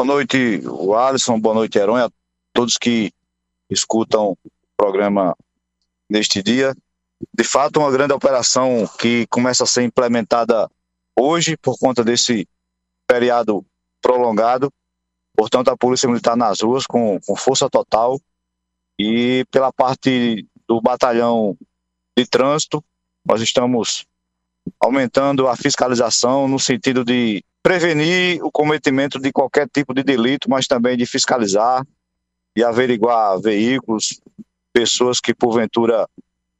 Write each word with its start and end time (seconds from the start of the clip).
Boa 0.00 0.14
noite, 0.14 0.62
o 0.66 0.94
Alisson, 0.94 1.38
boa 1.38 1.54
noite, 1.54 1.76
Heron, 1.76 1.96
a 1.96 2.10
todos 2.54 2.78
que 2.78 3.12
escutam 3.68 4.30
o 4.30 4.38
programa 4.74 5.36
neste 6.08 6.42
dia. 6.42 6.74
De 7.34 7.44
fato, 7.44 7.80
uma 7.80 7.90
grande 7.90 8.14
operação 8.14 8.88
que 8.98 9.26
começa 9.26 9.64
a 9.64 9.66
ser 9.66 9.82
implementada 9.82 10.70
hoje 11.14 11.54
por 11.54 11.78
conta 11.78 12.02
desse 12.02 12.48
feriado 13.10 13.62
prolongado. 14.00 14.72
Portanto, 15.36 15.68
a 15.68 15.76
Polícia 15.76 16.08
Militar 16.08 16.34
nas 16.34 16.62
ruas 16.62 16.86
com, 16.86 17.20
com 17.20 17.36
força 17.36 17.68
total 17.68 18.18
e 18.98 19.44
pela 19.50 19.70
parte 19.70 20.48
do 20.66 20.80
batalhão 20.80 21.54
de 22.16 22.24
trânsito, 22.24 22.82
nós 23.22 23.42
estamos 23.42 24.06
aumentando 24.80 25.46
a 25.46 25.54
fiscalização 25.58 26.48
no 26.48 26.58
sentido 26.58 27.04
de 27.04 27.44
prevenir 27.62 28.42
o 28.42 28.50
cometimento 28.50 29.18
de 29.18 29.32
qualquer 29.32 29.68
tipo 29.68 29.92
de 29.92 30.02
delito, 30.02 30.48
mas 30.48 30.66
também 30.66 30.96
de 30.96 31.06
fiscalizar 31.06 31.86
e 32.56 32.64
averiguar 32.64 33.38
veículos, 33.40 34.20
pessoas 34.72 35.20
que 35.20 35.34
porventura 35.34 36.08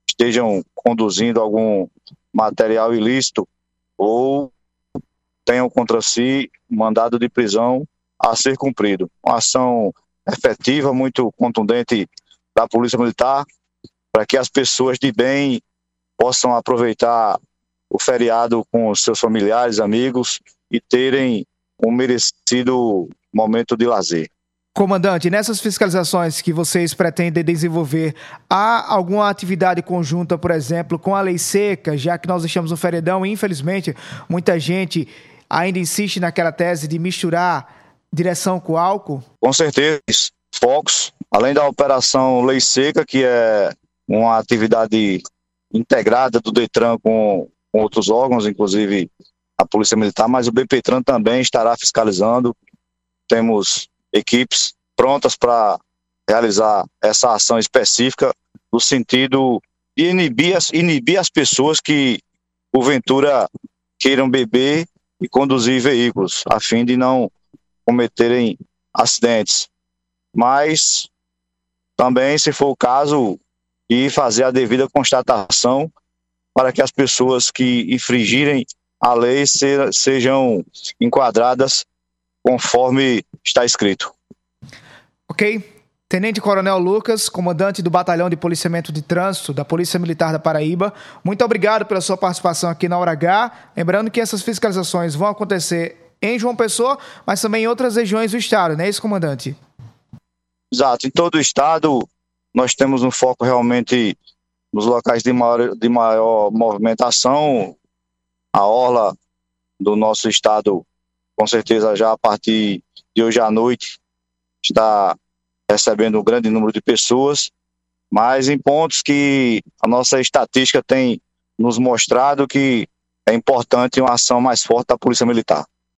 estejam 0.09 0.63
conduzindo 0.75 1.41
algum 1.41 1.89
material 2.33 2.95
ilícito 2.95 3.49
ou 3.97 4.53
tenham 5.45 5.69
contra 5.69 6.01
si 6.03 6.51
mandado 6.69 7.19
de 7.19 7.29
prisão 7.29 7.87
a 8.19 8.37
ser 8.37 8.57
cumprido. 8.57 9.11
Uma 9.25 9.39
ação 9.39 9.93
efetiva, 10.29 10.93
muito 10.93 11.33
contundente 11.33 12.09
da 12.55 12.69
Polícia 12.69 12.99
Militar, 12.99 13.45
para 14.13 14.27
que 14.27 14.37
as 14.37 14.49
pessoas 14.49 14.99
de 14.99 15.11
bem 15.11 15.63
possam 16.17 16.55
aproveitar 16.55 17.41
o 17.89 17.99
feriado 17.99 18.65
com 18.71 18.95
seus 18.95 19.19
familiares, 19.19 19.81
amigos 19.81 20.41
e 20.71 20.81
terem 20.81 21.47
um 21.85 21.91
merecido 21.91 23.09
momento 23.33 23.77
de 23.77 23.87
lazer. 23.87 24.29
Comandante, 24.73 25.29
nessas 25.29 25.61
fiscalizações 25.61 26.41
que 26.41 26.53
vocês 26.53 26.95
pretendem 26.95 27.43
desenvolver, 27.43 28.15
há 28.49 28.95
alguma 28.95 29.29
atividade 29.29 29.83
conjunta, 29.83 30.39
por 30.39 30.53
exemplo, 30.53 30.99
com 30.99 31.15
a 31.15 31.21
lei 31.21 31.39
seca, 31.39 31.99
já 31.99 32.17
que 32.17 32.29
nós 32.29 32.45
estamos 32.45 32.71
no 32.71 32.77
feriadão 32.77 33.27
e, 33.27 33.31
infelizmente, 33.31 33.95
muita 34.29 34.61
gente 34.61 35.09
ainda 35.49 35.79
insiste 35.79 36.21
naquela 36.21 36.53
tese 36.53 36.87
de 36.87 36.99
misturar 36.99 37.99
direção 38.13 38.61
com 38.61 38.77
álcool? 38.77 39.23
Com 39.41 39.53
certeza. 39.53 40.01
Focos, 40.55 41.13
além 41.31 41.55
da 41.55 41.67
operação 41.67 42.43
Lei 42.43 42.61
Seca, 42.61 43.05
que 43.05 43.25
é 43.25 43.73
uma 44.07 44.39
atividade 44.39 45.23
integrada 45.73 46.41
do 46.41 46.53
Detran 46.53 46.99
com, 46.99 47.49
com 47.73 47.81
outros 47.81 48.09
órgãos, 48.09 48.47
inclusive 48.47 49.11
a 49.61 49.67
Polícia 49.67 49.97
Militar, 49.97 50.27
mas 50.29 50.49
o 50.49 50.53
BPTran 50.53 51.03
também 51.03 51.41
estará 51.41 51.77
fiscalizando. 51.77 52.57
Temos 53.29 53.89
equipes 54.13 54.75
prontas 54.97 55.37
para 55.37 55.79
realizar 56.29 56.85
essa 57.03 57.35
ação 57.35 57.59
específica 57.59 58.35
no 58.73 58.81
sentido 58.81 59.61
de 59.97 60.07
inibir 60.07 60.57
as, 60.57 60.71
inibir 60.71 61.19
as 61.19 61.29
pessoas 61.29 61.81
que, 61.81 62.21
porventura, 62.73 63.49
queiram 63.99 64.31
beber 64.31 64.87
e 65.21 65.29
conduzir 65.29 65.81
veículos, 65.81 66.43
a 66.51 66.59
fim 66.59 66.85
de 66.85 66.97
não 66.97 67.31
cometerem 67.85 68.57
acidentes. 68.95 69.69
Mas 70.35 71.09
também, 71.97 72.39
se 72.39 72.53
for 72.53 72.69
o 72.69 72.77
caso, 72.77 73.39
e 73.91 74.09
fazer 74.09 74.45
a 74.45 74.53
devida 74.53 74.89
constatação 74.89 75.93
para 76.55 76.73
que 76.73 76.81
as 76.81 76.93
pessoas 76.93 77.51
que 77.51 77.93
infringirem 77.93 78.65
a 79.01 79.15
lei 79.15 79.45
sejam 79.93 80.65
enquadradas 81.01 81.87
conforme 82.43 83.25
está 83.45 83.65
escrito. 83.65 84.13
Ok. 85.29 85.79
Tenente 86.09 86.41
Coronel 86.41 86.77
Lucas, 86.77 87.29
comandante 87.29 87.81
do 87.83 87.89
Batalhão 87.89 88.29
de 88.29 88.37
Policiamento 88.37 88.91
de 88.91 89.01
Trânsito 89.01 89.53
da 89.53 89.65
Polícia 89.65 89.97
Militar 89.97 90.33
da 90.33 90.41
Paraíba, 90.41 90.93
muito 91.23 91.45
obrigado 91.45 91.87
pela 91.87 92.01
sua 92.01 92.17
participação 92.17 92.69
aqui 92.69 92.89
na 92.89 92.99
Hora 92.99 93.13
H. 93.13 93.71
Lembrando 93.77 94.11
que 94.11 94.21
essas 94.21 94.43
fiscalizações 94.43 95.15
vão 95.15 95.29
acontecer 95.29 96.13
em 96.21 96.37
João 96.37 96.57
Pessoa, 96.57 96.99
mas 97.25 97.41
também 97.41 97.63
em 97.63 97.69
outras 97.69 97.95
regiões 97.95 98.33
do 98.33 98.37
estado, 98.37 98.77
não 98.77 98.85
é 98.85 98.89
isso, 98.89 99.01
comandante? 99.01 99.57
Exato. 100.75 101.07
Em 101.07 101.11
todo 101.11 101.37
o 101.37 101.41
estado, 101.41 102.07
nós 102.53 102.75
temos 102.75 103.05
um 103.05 103.11
foco 103.13 103.45
realmente 103.45 104.19
nos 104.73 104.87
locais 104.87 105.23
de 105.23 105.33
maior, 105.33 105.77
de 105.77 105.89
maior 105.89 106.51
movimentação. 106.51 107.77
A 108.53 108.65
orla 108.65 109.17
do 109.79 109.97
nosso 109.97 110.29
estado, 110.29 110.85
com 111.37 111.47
certeza, 111.47 111.97
já 111.97 112.13
a 112.13 112.19
partir 112.19 112.83
de 113.15 113.23
hoje 113.23 113.41
à 113.41 113.51
noite, 113.51 113.99
está 114.63 115.17
recebendo 115.71 116.19
um 116.19 116.25
grande 116.25 116.51
número 116.51 116.73
de 116.73 116.81
pessoas, 116.81 117.51
mas 118.11 118.49
em 118.49 118.59
pontos 118.59 119.03
que 119.03 119.63
a 119.81 119.87
nossa 119.87 120.21
estatística 120.21 120.83
tem 120.83 121.21
nos 121.59 121.79
mostrado 121.79 122.49
que 122.49 122.89
é 123.27 123.35
importante 123.35 124.01
uma 124.01 124.15
ação 124.15 124.41
mais 124.41 124.63
forte 124.63 124.89
da 124.89 124.99
Polícia 124.99 125.25
Militar. 125.25 125.65